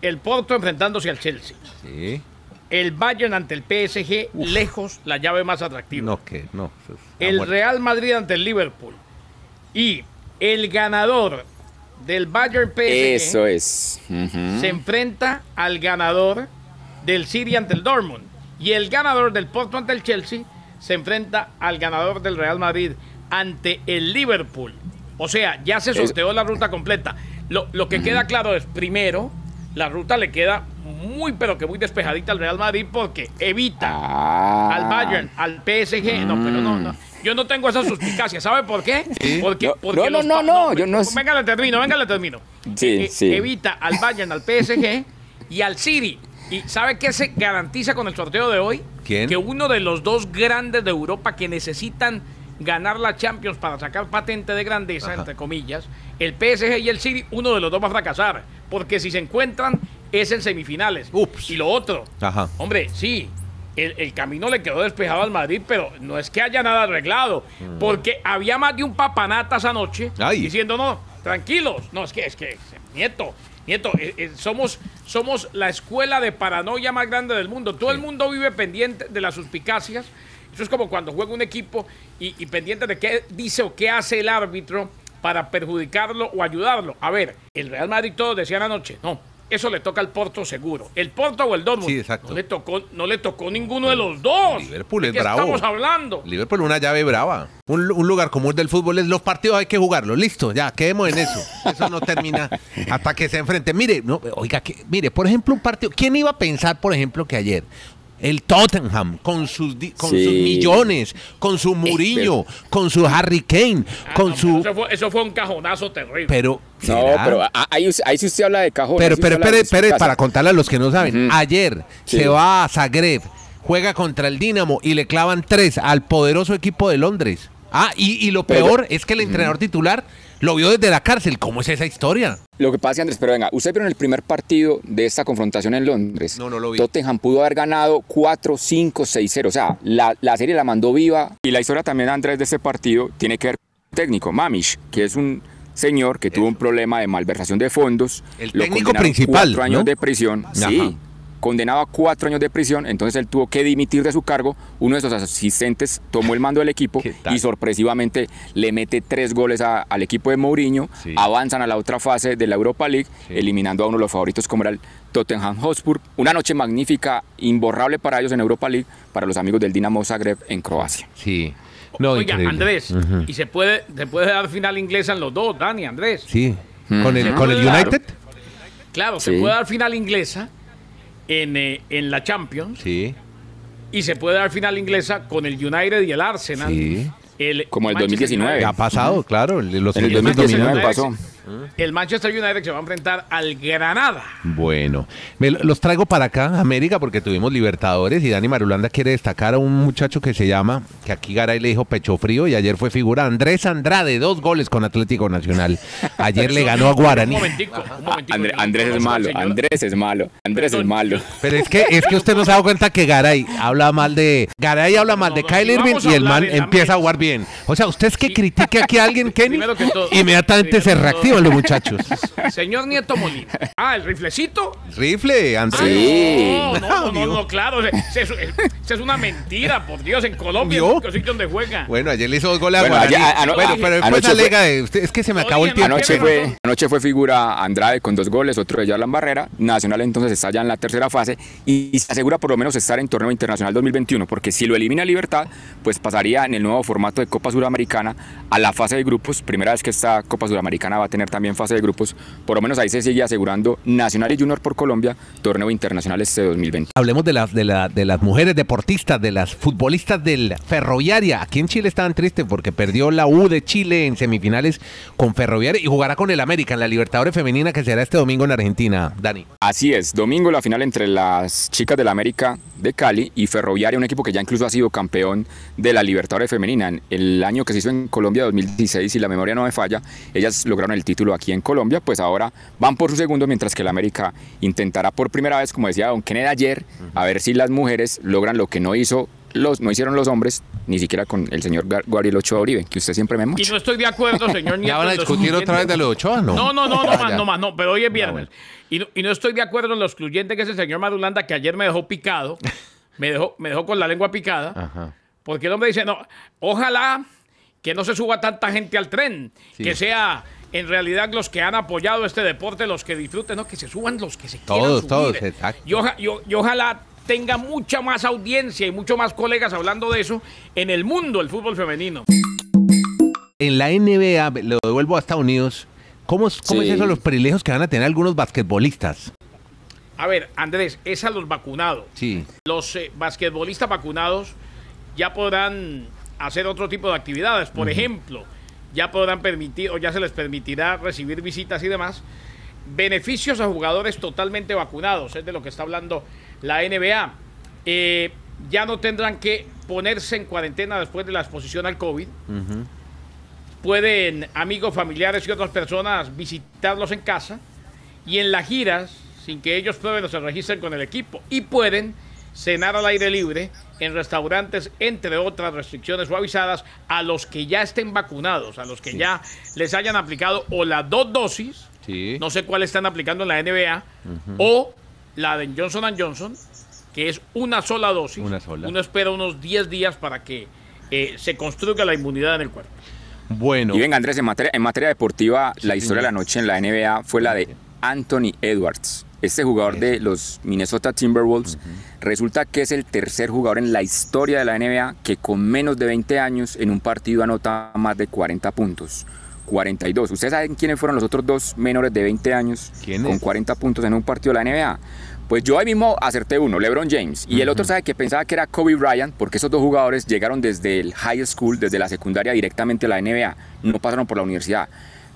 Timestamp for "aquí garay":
201.12-201.60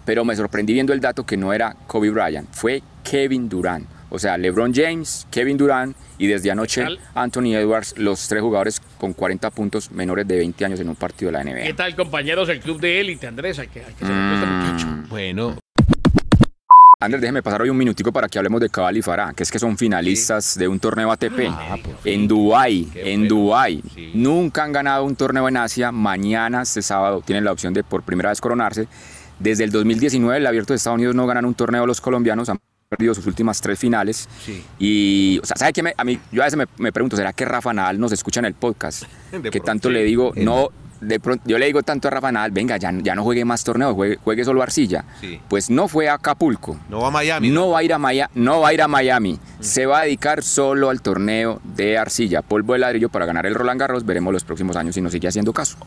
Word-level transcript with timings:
Pero 0.05 0.25
me 0.25 0.35
sorprendí 0.35 0.73
viendo 0.73 0.93
el 0.93 1.01
dato 1.01 1.25
que 1.25 1.37
no 1.37 1.53
era 1.53 1.77
Kobe 1.87 2.11
Bryant, 2.11 2.49
fue 2.51 2.83
Kevin 3.05 3.49
Durant. 3.49 3.87
O 4.11 4.19
sea, 4.19 4.37
LeBron 4.37 4.75
James, 4.75 5.27
Kevin 5.31 5.57
Durant 5.57 5.97
y 6.19 6.27
desde 6.27 6.51
anoche 6.51 6.85
Anthony 7.15 7.55
Edwards, 7.55 7.95
los 7.97 8.27
tres 8.29 8.43
jugadores 8.43 8.81
con 8.99 9.13
40 9.13 9.51
puntos 9.51 9.91
menores 9.93 10.27
de 10.27 10.37
20 10.37 10.65
años 10.65 10.81
en 10.81 10.89
un 10.89 10.97
partido 10.97 11.31
de 11.31 11.39
la 11.39 11.45
NBA. 11.45 11.63
¿Qué 11.63 11.75
tal, 11.75 11.95
compañeros 11.95 12.49
del 12.49 12.61
club 12.61 12.81
de 12.81 13.01
élite, 13.01 13.27
Andrés? 13.27 13.59
Hay 13.59 13.69
que, 13.69 13.85
hay 13.85 13.95
que 13.95 14.05
mm. 14.05 15.09
Bueno. 15.09 15.57
Andrés, 17.03 17.23
déjeme 17.23 17.43
pasar 17.43 17.63
hoy 17.63 17.71
un 17.71 17.79
minutico 17.79 18.13
para 18.13 18.29
que 18.29 18.37
hablemos 18.37 18.61
de 18.61 18.69
Cabal 18.69 18.97
y 18.99 19.01
Farah, 19.01 19.33
que 19.33 19.43
es 19.43 19.51
que 19.51 19.59
son 19.59 19.79
finalistas 19.79 20.59
de 20.59 20.69
un 20.69 20.79
torneo 20.79 21.11
ATP 21.11 21.49
ah, 21.49 21.79
en 22.05 22.29
Dubái, 22.29 22.89
en 22.95 23.27
Dubái. 23.27 23.83
Nunca 24.13 24.65
han 24.65 24.73
ganado 24.73 25.05
un 25.05 25.17
torneo 25.17 25.49
en 25.49 25.57
Asia. 25.57 25.93
Mañana, 25.93 26.61
este 26.61 26.83
sábado, 26.83 27.23
tienen 27.25 27.45
la 27.45 27.53
opción 27.53 27.73
de 27.73 27.85
por 27.85 28.03
primera 28.03 28.29
vez 28.29 28.41
coronarse. 28.43 28.87
Desde 29.39 29.65
el 29.65 29.71
2019, 29.71 30.37
el 30.37 30.47
Abierto 30.47 30.75
de 30.75 30.77
Estados 30.77 30.99
Unidos 30.99 31.15
no 31.15 31.27
ganan 31.27 31.47
un 31.47 31.55
torneo 31.55 31.87
los 31.87 32.03
colombianos 32.03 32.51
perdido 32.91 33.15
sus 33.15 33.27
últimas 33.27 33.61
tres 33.61 33.79
finales. 33.79 34.29
Y, 34.81 35.39
o 35.41 35.47
sea, 35.47 35.57
¿sabe 35.57 35.73
qué? 35.73 35.95
a 35.97 36.03
mí, 36.03 36.19
yo 36.33 36.43
a 36.43 36.47
veces 36.47 36.59
me, 36.77 36.91
pregunto, 36.91 37.17
¿será 37.17 37.33
que 37.33 37.45
Rafa 37.45 37.73
Nadal 37.73 38.01
nos 38.01 38.11
escucha 38.11 38.41
en 38.41 38.47
el 38.47 38.55
podcast? 38.55 39.05
que 39.53 39.61
tanto 39.61 39.91
le 39.91 40.03
digo, 40.03 40.33
no, 40.35 40.71
de 41.01 41.21
pronto, 41.21 41.45
yo 41.47 41.57
le 41.57 41.67
digo 41.67 41.85
tanto 41.85 42.09
a 42.09 42.11
Rafa 42.11 42.33
Nadal, 42.33 42.51
venga, 42.51 42.79
ya, 42.79 42.93
ya 43.01 43.15
no 43.15 43.23
juegue 43.23 43.45
más 43.45 43.63
torneos, 43.63 43.95
juegue, 43.95 44.45
solo 44.45 44.61
arcilla. 44.61 45.05
Pues 45.49 45.71
no 45.71 45.87
fue 45.87 46.09
a 46.09 46.15
Acapulco. 46.15 46.81
No 46.89 47.03
va 47.03 47.09
a 47.09 47.11
Miami. 47.13 47.51
No, 47.51 47.71
va 47.71 47.79
a 47.79 47.85
ir 47.85 47.93
a, 47.93 47.99
Miami, 47.99 48.33
no 48.35 48.61
va 48.61 48.71
a 48.71 48.75
ir 48.75 48.83
a 48.83 48.89
Miami. 48.89 49.35
Mm. 49.35 49.63
Se 49.63 49.87
va 49.87 50.01
a 50.01 50.03
dedicar 50.03 50.43
solo 50.43 50.91
al 50.91 51.01
torneo 51.01 51.61
de 51.63 51.97
arcilla, 51.97 52.43
polvo 52.43 52.73
de 52.73 52.81
ladrillo 52.81 53.09
para 53.09 53.25
ganar 53.25 53.47
el 53.47 53.55
Roland 53.55 53.79
Garros. 53.79 54.05
Veremos 54.05 54.33
los 54.33 54.43
próximos 54.43 54.75
años 54.75 54.97
si 54.97 55.01
nos 55.01 55.13
sigue 55.13 55.29
haciendo 55.29 55.53
caso. 55.53 55.79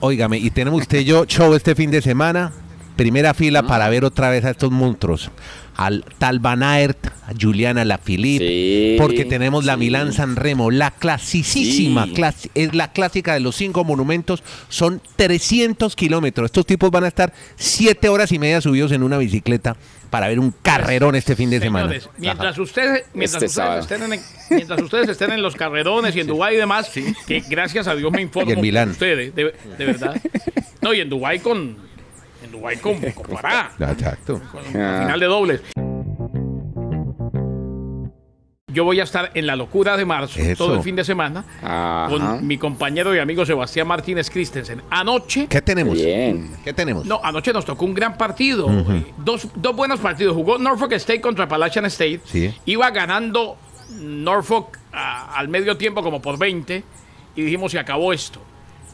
Óigame, 0.00 0.38
y 0.38 0.50
tenemos 0.50 0.80
usted 0.80 0.98
y 0.98 1.04
yo 1.04 1.24
show 1.24 1.54
este 1.54 1.76
fin 1.76 1.92
de 1.92 2.02
semana 2.02 2.52
primera 2.96 3.34
fila 3.34 3.62
para 3.64 3.88
ver 3.88 4.04
otra 4.04 4.30
vez 4.30 4.44
a 4.44 4.50
estos 4.50 4.70
monstruos. 4.70 5.30
Al 5.76 6.04
tal 6.18 6.38
Van 6.38 6.62
Aert, 6.62 7.06
a 7.06 7.32
Juliana 7.38 7.84
Lafilippe, 7.84 8.96
porque 8.96 9.24
tenemos 9.24 9.64
la 9.64 9.76
Milán 9.76 10.12
San 10.12 10.36
Remo, 10.36 10.70
la 10.70 10.92
clasicísima, 10.92 12.06
es 12.54 12.74
la 12.74 12.92
clásica 12.92 13.34
de 13.34 13.40
los 13.40 13.56
cinco 13.56 13.82
monumentos, 13.82 14.44
son 14.68 15.00
300 15.16 15.96
kilómetros. 15.96 16.46
Estos 16.46 16.64
tipos 16.64 16.92
van 16.92 17.02
a 17.02 17.08
estar 17.08 17.32
siete 17.56 18.08
horas 18.08 18.30
y 18.30 18.38
media 18.38 18.60
subidos 18.60 18.92
en 18.92 19.02
una 19.02 19.18
bicicleta 19.18 19.76
para 20.10 20.28
ver 20.28 20.38
un 20.38 20.54
carrerón 20.62 21.16
este 21.16 21.34
fin 21.34 21.50
de 21.50 21.58
semana. 21.58 21.92
Mientras 22.18 22.56
ustedes, 22.58 23.06
mientras, 23.12 23.42
este 23.42 23.60
ustedes 23.60 23.80
estén 23.80 24.12
en, 24.12 24.20
mientras 24.50 24.80
ustedes 24.80 25.08
estén 25.08 25.32
en 25.32 25.42
los 25.42 25.56
carrerones 25.56 26.14
y 26.14 26.20
en 26.20 26.28
Dubái 26.28 26.54
y 26.54 26.58
demás, 26.58 26.88
que 27.26 27.42
gracias 27.48 27.88
a 27.88 27.96
Dios 27.96 28.12
me 28.12 28.22
informo 28.22 28.52
en 28.52 28.60
Milán. 28.60 28.90
ustedes, 28.90 29.34
de, 29.34 29.52
de 29.76 29.84
verdad. 29.84 30.22
No, 30.82 30.94
y 30.94 31.00
en 31.00 31.08
Dubái 31.08 31.40
con 31.40 31.93
en 32.44 32.52
Dubái 32.52 32.76
con, 32.76 33.00
con 33.00 33.36
Pará. 33.36 33.72
Exacto. 33.78 34.40
Con, 34.52 34.64
final 34.64 35.20
de 35.20 35.26
dobles. 35.26 35.60
Yo 38.68 38.82
voy 38.82 38.98
a 38.98 39.04
estar 39.04 39.30
en 39.34 39.46
la 39.46 39.54
locura 39.54 39.96
de 39.96 40.04
marzo 40.04 40.40
todo 40.58 40.74
el 40.74 40.82
fin 40.82 40.96
de 40.96 41.04
semana 41.04 41.44
con 42.08 42.44
mi 42.44 42.58
compañero 42.58 43.14
y 43.14 43.20
amigo 43.20 43.46
Sebastián 43.46 43.86
Martínez 43.86 44.28
Christensen. 44.30 44.82
Anoche. 44.90 45.46
¿Qué 45.46 45.62
tenemos? 45.62 45.94
Bien. 45.94 46.50
¿Qué 46.64 46.72
tenemos? 46.72 47.06
No, 47.06 47.20
anoche 47.22 47.52
nos 47.52 47.64
tocó 47.64 47.84
un 47.84 47.94
gran 47.94 48.16
partido. 48.18 48.68
dos, 49.18 49.46
dos, 49.54 49.76
buenos 49.76 50.00
partidos. 50.00 50.34
Jugó 50.34 50.58
Norfolk 50.58 50.92
State 50.94 51.20
contra 51.20 51.44
Appalachian 51.44 51.84
State. 51.86 52.22
Sí. 52.24 52.52
Iba 52.66 52.90
ganando 52.90 53.56
Norfolk 54.00 54.76
al 54.90 55.46
medio 55.46 55.76
tiempo 55.76 56.02
como 56.02 56.20
por 56.20 56.36
20 56.36 56.82
y 57.36 57.42
dijimos 57.42 57.70
se 57.70 57.78
acabó 57.78 58.12
esto. 58.12 58.40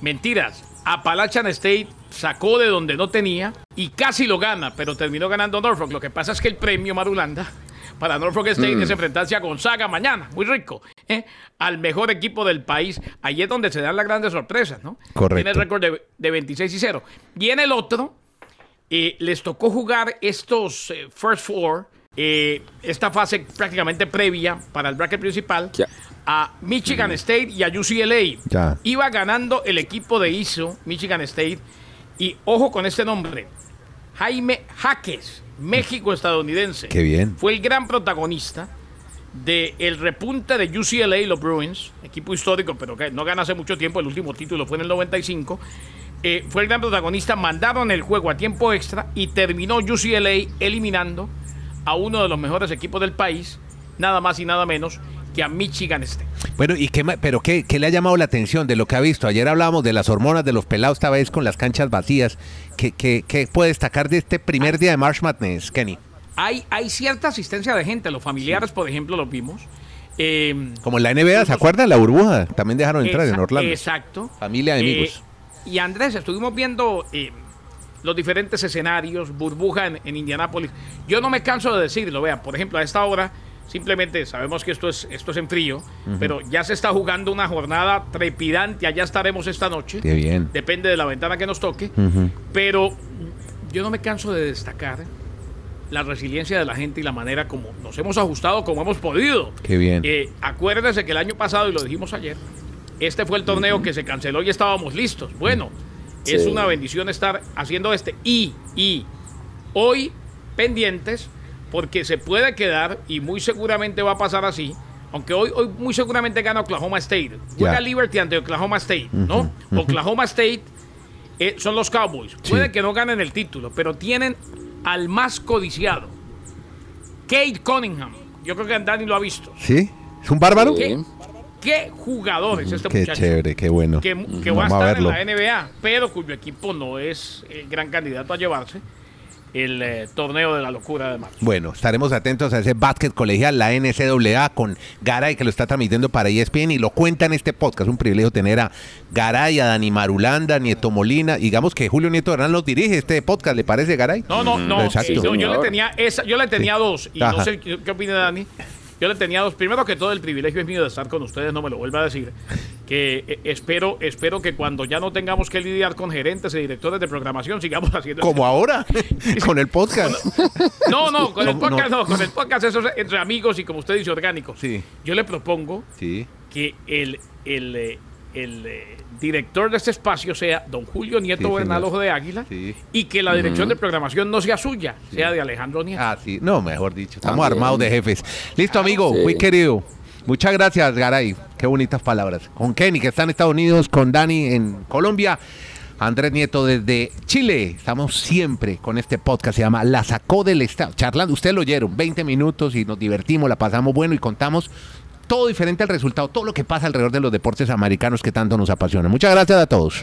Mentiras. 0.02 0.62
Appalachian 0.84 1.46
State 1.48 1.88
sacó 2.10 2.58
de 2.58 2.66
donde 2.66 2.96
no 2.96 3.08
tenía 3.08 3.52
y 3.74 3.88
casi 3.90 4.26
lo 4.26 4.38
gana, 4.38 4.74
pero 4.74 4.96
terminó 4.96 5.28
ganando 5.28 5.60
Norfolk. 5.60 5.92
Lo 5.92 6.00
que 6.00 6.10
pasa 6.10 6.32
es 6.32 6.40
que 6.40 6.48
el 6.48 6.56
premio 6.56 6.94
Marulanda 6.94 7.50
para 7.98 8.18
Norfolk 8.18 8.48
State 8.48 8.76
mm. 8.76 8.82
es 8.82 8.90
enfrentarse 8.90 9.36
a 9.36 9.40
Gonzaga 9.40 9.86
mañana, 9.86 10.30
muy 10.34 10.46
rico, 10.46 10.82
¿eh? 11.06 11.24
al 11.58 11.78
mejor 11.78 12.10
equipo 12.10 12.44
del 12.44 12.64
país. 12.64 13.00
Ahí 13.22 13.42
es 13.42 13.48
donde 13.48 13.70
se 13.70 13.80
dan 13.80 13.94
las 13.94 14.06
grandes 14.06 14.32
sorpresas, 14.32 14.82
¿no? 14.82 14.96
Correcto. 15.12 15.36
Tiene 15.36 15.50
el 15.50 15.56
récord 15.56 15.82
de, 15.82 16.30
26 16.30 16.74
y 16.74 16.78
0. 16.78 17.02
Y 17.38 17.50
en 17.50 17.60
el 17.60 17.72
otro, 17.72 18.14
eh, 18.88 19.16
les 19.20 19.42
tocó 19.42 19.70
jugar 19.70 20.16
estos 20.20 20.90
eh, 20.90 21.08
First 21.14 21.46
Four, 21.46 21.86
esta 22.16 23.10
fase 23.10 23.46
prácticamente 23.56 24.06
previa 24.06 24.58
para 24.72 24.88
el 24.88 24.96
bracket 24.96 25.20
principal. 25.20 25.70
a 26.26 26.52
Michigan 26.60 27.10
State 27.12 27.48
y 27.48 27.62
a 27.62 27.68
UCLA. 27.68 28.76
Iba 28.82 29.10
ganando 29.10 29.64
el 29.64 29.78
equipo 29.78 30.20
de 30.20 30.30
ISO, 30.30 30.76
Michigan 30.84 31.20
State, 31.22 31.58
y 32.18 32.36
ojo 32.44 32.70
con 32.70 32.84
este 32.84 33.04
nombre, 33.04 33.48
Jaime 34.16 34.62
Jaques, 34.76 35.42
México 35.58 36.12
estadounidense. 36.12 36.88
Qué 36.88 37.02
bien. 37.02 37.36
Fue 37.36 37.54
el 37.54 37.60
gran 37.60 37.88
protagonista 37.88 38.68
del 39.32 39.74
el 39.78 39.98
repunte 39.98 40.58
de 40.58 40.78
UCLA 40.78 41.16
y 41.18 41.26
los 41.26 41.40
Bruins, 41.40 41.90
equipo 42.02 42.34
histórico, 42.34 42.76
pero 42.76 42.96
que 42.96 43.10
no 43.10 43.24
gana 43.24 43.42
hace 43.42 43.54
mucho 43.54 43.78
tiempo, 43.78 43.98
el 44.00 44.06
último 44.06 44.34
título 44.34 44.66
fue 44.66 44.76
en 44.76 44.82
el 44.82 44.88
95. 44.88 45.58
Eh, 46.22 46.44
fue 46.48 46.62
el 46.62 46.68
gran 46.68 46.82
protagonista, 46.82 47.34
mandaron 47.34 47.90
el 47.90 48.02
juego 48.02 48.30
a 48.30 48.36
tiempo 48.36 48.72
extra 48.72 49.10
y 49.14 49.28
terminó 49.28 49.78
UCLA 49.78 50.48
eliminando 50.60 51.30
a 51.90 51.94
uno 51.96 52.22
de 52.22 52.28
los 52.28 52.38
mejores 52.38 52.70
equipos 52.70 53.00
del 53.00 53.10
país, 53.10 53.58
nada 53.98 54.20
más 54.20 54.38
y 54.38 54.44
nada 54.44 54.64
menos 54.64 55.00
que 55.34 55.42
a 55.42 55.48
Michigan 55.48 56.04
State. 56.04 56.30
Bueno, 56.56 56.76
¿y 56.76 56.88
qué, 56.88 57.04
pero 57.20 57.40
qué, 57.40 57.64
le 57.68 57.84
ha 57.84 57.90
llamado 57.90 58.16
la 58.16 58.26
atención 58.26 58.68
de 58.68 58.76
lo 58.76 58.86
que 58.86 58.94
ha 58.94 59.00
visto? 59.00 59.26
Ayer 59.26 59.48
hablábamos 59.48 59.82
de 59.82 59.92
las 59.92 60.08
hormonas 60.08 60.44
de 60.44 60.52
los 60.52 60.66
pelados, 60.66 60.98
esta 60.98 61.10
vez 61.10 61.32
con 61.32 61.42
las 61.42 61.56
canchas 61.56 61.90
vacías. 61.90 62.38
¿Qué, 62.76 62.92
qué, 62.92 63.48
puede 63.52 63.70
destacar 63.70 64.08
de 64.08 64.18
este 64.18 64.38
primer 64.38 64.78
día 64.78 64.92
de 64.92 64.98
March 64.98 65.20
Madness, 65.20 65.72
Kenny? 65.72 65.98
Hay, 66.36 66.62
hay 66.70 66.90
cierta 66.90 67.26
asistencia 67.26 67.74
de 67.74 67.84
gente, 67.84 68.12
los 68.12 68.22
familiares, 68.22 68.70
por 68.70 68.88
ejemplo, 68.88 69.16
los 69.16 69.28
vimos. 69.28 69.60
Eh, 70.16 70.74
Como 70.82 70.98
en 70.98 71.02
la 71.02 71.12
NBA, 71.12 71.44
¿se 71.44 71.52
acuerdan? 71.52 71.88
La 71.88 71.96
burbuja, 71.96 72.46
también 72.46 72.78
dejaron 72.78 73.04
entrar 73.04 73.26
en 73.26 73.36
Orlando. 73.36 73.68
Exacto. 73.68 74.30
Familia 74.38 74.74
de 74.74 74.80
amigos. 74.80 75.24
Eh, 75.66 75.70
y 75.70 75.78
Andrés, 75.80 76.14
estuvimos 76.14 76.54
viendo 76.54 77.04
eh, 77.12 77.32
los 78.02 78.16
diferentes 78.16 78.62
escenarios, 78.62 79.36
burbuja 79.36 79.86
en, 79.86 80.00
en 80.04 80.16
Indianápolis. 80.16 80.70
Yo 81.06 81.20
no 81.20 81.30
me 81.30 81.42
canso 81.42 81.74
de 81.76 81.82
decirlo, 81.82 82.22
vea, 82.22 82.42
por 82.42 82.54
ejemplo, 82.54 82.78
a 82.78 82.82
esta 82.82 83.04
hora 83.04 83.32
Simplemente 83.70 84.26
sabemos 84.26 84.64
que 84.64 84.72
esto 84.72 84.88
es, 84.88 85.06
esto 85.12 85.30
es 85.30 85.36
en 85.36 85.48
frío, 85.48 85.80
pero 86.18 86.40
ya 86.40 86.64
se 86.64 86.72
está 86.72 86.88
jugando 86.88 87.30
una 87.30 87.46
jornada 87.46 88.04
trepidante. 88.10 88.84
Allá 88.84 89.04
estaremos 89.04 89.46
esta 89.46 89.68
noche. 89.68 90.00
Qué 90.00 90.12
bien. 90.14 90.48
Depende 90.52 90.88
de 90.88 90.96
la 90.96 91.04
ventana 91.04 91.36
que 91.36 91.46
nos 91.46 91.60
toque. 91.60 91.88
Pero 92.52 92.90
yo 93.70 93.84
no 93.84 93.90
me 93.90 94.00
canso 94.00 94.32
de 94.32 94.46
destacar 94.46 95.04
la 95.92 96.02
resiliencia 96.02 96.58
de 96.58 96.64
la 96.64 96.74
gente 96.74 97.00
y 97.00 97.04
la 97.04 97.12
manera 97.12 97.46
como 97.46 97.68
nos 97.80 97.96
hemos 97.96 98.18
ajustado, 98.18 98.64
como 98.64 98.82
hemos 98.82 98.96
podido. 98.96 99.52
Qué 99.62 99.78
bien. 99.78 100.02
Eh, 100.04 100.30
acuérdense 100.40 101.04
que 101.04 101.12
el 101.12 101.18
año 101.18 101.36
pasado, 101.36 101.68
y 101.68 101.72
lo 101.72 101.84
dijimos 101.84 102.12
ayer, 102.12 102.36
este 102.98 103.24
fue 103.24 103.38
el 103.38 103.44
torneo 103.44 103.82
que 103.82 103.94
se 103.94 104.02
canceló 104.02 104.42
y 104.42 104.50
estábamos 104.50 104.96
listos. 104.96 105.30
Bueno, 105.38 105.70
es 106.26 106.46
una 106.46 106.66
bendición 106.66 107.08
estar 107.08 107.42
haciendo 107.56 107.92
este. 107.92 108.14
Y, 108.24 108.52
y 108.76 109.06
hoy 109.74 110.12
pendientes 110.56 111.28
porque 111.70 112.04
se 112.04 112.18
puede 112.18 112.54
quedar, 112.54 112.98
y 113.06 113.20
muy 113.20 113.40
seguramente 113.40 114.02
va 114.02 114.12
a 114.12 114.18
pasar 114.18 114.44
así, 114.44 114.74
aunque 115.12 115.34
hoy, 115.34 115.50
hoy 115.54 115.68
muy 115.78 115.94
seguramente 115.94 116.42
gana 116.42 116.60
Oklahoma 116.60 116.98
State. 116.98 117.38
Juega 117.58 117.80
Liberty 117.80 118.18
ante 118.18 118.36
Oklahoma 118.36 118.76
State, 118.78 119.08
¿no? 119.12 119.50
Oklahoma 119.74 120.24
State 120.24 120.62
eh, 121.38 121.56
son 121.58 121.74
los 121.74 121.90
Cowboys. 121.90 122.36
Puede 122.48 122.70
que 122.70 122.82
no 122.82 122.92
ganen 122.92 123.20
el 123.20 123.32
título, 123.32 123.72
pero 123.74 123.94
tienen 123.94 124.36
al 124.84 125.08
más 125.08 125.40
codiciado, 125.40 126.08
Kate 127.26 127.60
Cunningham. 127.62 128.12
Yo 128.44 128.54
creo 128.56 128.66
que 128.66 128.78
Dani 128.78 129.06
lo 129.06 129.14
ha 129.14 129.20
visto. 129.20 129.52
¿Sí? 129.58 129.90
¿Es 130.22 130.30
un 130.30 130.38
bárbaro? 130.38 130.74
¿Qué, 130.74 130.98
jugadores 131.90 132.72
este 132.72 132.88
qué 132.88 133.06
chévere, 133.06 133.54
qué 133.54 133.68
bueno. 133.68 134.00
Que, 134.00 134.14
va 134.14 134.64
a 134.64 134.66
estar 134.66 134.98
en 134.98 135.06
la 135.06 135.24
NBA, 135.24 135.70
pero 135.80 136.12
cuyo 136.12 136.34
equipo 136.34 136.72
no 136.72 136.98
es 136.98 137.44
el 137.48 137.68
gran 137.68 137.90
candidato 137.90 138.32
a 138.32 138.36
llevarse 138.36 138.80
el 139.54 139.82
eh, 139.82 140.08
torneo 140.14 140.54
de 140.54 140.62
la 140.62 140.70
locura 140.70 141.12
de 141.12 141.18
marzo. 141.18 141.36
Bueno, 141.40 141.72
estaremos 141.72 142.12
atentos 142.12 142.52
a 142.52 142.60
ese 142.60 142.74
básquet 142.74 143.12
colegial, 143.12 143.58
la 143.58 143.72
NCAA, 143.72 144.50
con 144.50 144.76
Garay 145.02 145.36
que 145.36 145.44
lo 145.44 145.50
está 145.50 145.66
transmitiendo 145.66 146.08
para 146.08 146.28
ESPN 146.28 146.70
y 146.70 146.78
lo 146.78 146.90
cuenta 146.90 147.26
en 147.26 147.32
este 147.32 147.52
podcast. 147.52 147.82
Es 147.82 147.88
un 147.88 147.96
privilegio 147.96 148.30
tener 148.30 148.60
a 148.60 148.70
Garay, 149.10 149.60
a 149.60 149.66
Dani 149.66 149.90
Marulanda, 149.90 150.58
Nieto 150.58 150.90
Molina. 150.90 151.36
Digamos 151.36 151.74
que 151.74 151.88
Julio 151.88 152.10
Nieto 152.10 152.32
Hernán 152.32 152.52
los 152.52 152.64
dirige 152.64 152.98
este 152.98 153.20
podcast, 153.22 153.56
¿le 153.56 153.64
parece, 153.64 153.96
Garay? 153.96 154.24
No, 154.28 154.44
no, 154.44 154.58
no. 154.58 154.88
yo, 154.88 155.34
le 155.34 155.58
tenía 155.58 155.90
esa, 155.96 156.22
yo 156.24 156.36
le 156.36 156.46
tenía 156.46 156.76
dos 156.76 157.10
y 157.12 157.20
no 157.20 157.44
sé 157.44 157.58
qué 157.58 157.90
opina 157.90 158.14
Dani. 158.14 158.46
Yo 159.00 159.08
le 159.08 159.14
tenía 159.14 159.40
dos. 159.40 159.54
Primero 159.54 159.84
que 159.84 159.96
todo, 159.96 160.12
el 160.12 160.20
privilegio 160.20 160.60
es 160.60 160.66
mío 160.66 160.82
de 160.82 160.88
estar 160.88 161.08
con 161.08 161.22
ustedes, 161.22 161.52
no 161.52 161.62
me 161.62 161.70
lo 161.70 161.78
vuelva 161.78 162.00
a 162.00 162.04
decir. 162.04 162.32
Que 162.86 163.24
eh, 163.26 163.40
espero, 163.44 163.96
espero 164.00 164.42
que 164.42 164.54
cuando 164.54 164.84
ya 164.84 165.00
no 165.00 165.10
tengamos 165.10 165.48
que 165.48 165.60
lidiar 165.60 165.94
con 165.94 166.10
gerentes 166.10 166.52
y 166.54 166.58
directores 166.58 167.00
de 167.00 167.08
programación, 167.08 167.62
sigamos 167.62 167.90
haciendo. 167.94 168.20
Como 168.22 168.44
ahora, 168.44 168.84
con 169.46 169.58
el 169.58 169.68
podcast. 169.68 170.14
No, 170.90 171.10
no, 171.10 171.32
con 171.32 171.48
el 171.48 171.56
podcast 171.56 171.90
no. 171.90 172.04
Con 172.04 172.20
el 172.20 172.30
podcast, 172.30 172.64
eso 172.64 172.80
es 172.80 172.92
entre 172.96 173.18
amigos 173.18 173.58
y 173.58 173.64
como 173.64 173.78
usted 173.78 173.94
dice, 173.94 174.10
orgánico. 174.10 174.54
Sí. 174.56 174.82
Yo 175.04 175.14
le 175.14 175.24
propongo 175.24 175.82
que 175.98 176.74
el, 176.86 177.18
el, 177.46 177.76
eh, 177.76 177.98
el 178.34 178.64
eh, 178.66 178.96
director 179.20 179.70
de 179.70 179.76
este 179.76 179.90
espacio 179.90 180.34
sea 180.34 180.64
don 180.68 180.84
Julio 180.86 181.20
Nieto 181.20 181.52
Bernal 181.52 181.84
Ojo 181.84 181.98
de 181.98 182.10
Águila 182.10 182.46
y 182.92 183.04
que 183.04 183.22
la 183.22 183.34
dirección 183.34 183.68
de 183.68 183.76
programación 183.76 184.30
no 184.30 184.40
sea 184.40 184.56
suya, 184.56 184.96
sea 185.12 185.30
de 185.32 185.40
Alejandro 185.40 185.82
Nieto. 185.82 186.02
Ah, 186.02 186.16
sí, 186.22 186.38
no, 186.40 186.62
mejor 186.62 186.94
dicho, 186.94 187.14
estamos 187.16 187.44
armados 187.44 187.78
de 187.78 187.90
jefes. 187.90 188.24
Listo, 188.56 188.78
amigo, 188.78 189.12
muy 189.12 189.36
querido. 189.36 189.82
Muchas 190.26 190.52
gracias, 190.52 190.94
Garay. 190.94 191.34
Qué 191.56 191.66
bonitas 191.66 192.02
palabras. 192.02 192.50
Con 192.54 192.74
Kenny, 192.74 193.00
que 193.00 193.08
está 193.08 193.22
en 193.22 193.30
Estados 193.30 193.52
Unidos, 193.52 193.88
con 193.88 194.12
Dani 194.12 194.46
en 194.54 194.84
Colombia. 194.84 195.38
Andrés 196.00 196.32
Nieto 196.32 196.64
desde 196.64 197.12
Chile. 197.26 197.64
Estamos 197.76 198.18
siempre 198.18 198.78
con 198.78 198.96
este 198.96 199.18
podcast, 199.18 199.56
se 199.56 199.62
llama 199.62 199.84
La 199.84 200.02
Sacó 200.02 200.44
del 200.44 200.62
Estado. 200.62 200.92
Charlando, 200.94 201.34
ustedes 201.34 201.54
lo 201.54 201.60
oyeron, 201.60 201.94
20 201.94 202.24
minutos 202.24 202.74
y 202.74 202.86
nos 202.86 202.98
divertimos, 202.98 203.50
la 203.50 203.56
pasamos 203.56 203.92
bueno 203.92 204.14
y 204.14 204.18
contamos 204.18 204.70
todo 205.30 205.46
diferente 205.46 205.84
al 205.84 205.88
resultado, 205.88 206.26
todo 206.26 206.42
lo 206.42 206.52
que 206.52 206.64
pasa 206.64 206.88
alrededor 206.88 207.12
de 207.12 207.20
los 207.20 207.30
deportes 207.30 207.70
americanos 207.70 208.20
que 208.20 208.32
tanto 208.32 208.58
nos 208.58 208.68
apasionan. 208.68 209.12
Muchas 209.12 209.30
gracias 209.30 209.60
a 209.60 209.66
todos. 209.66 210.02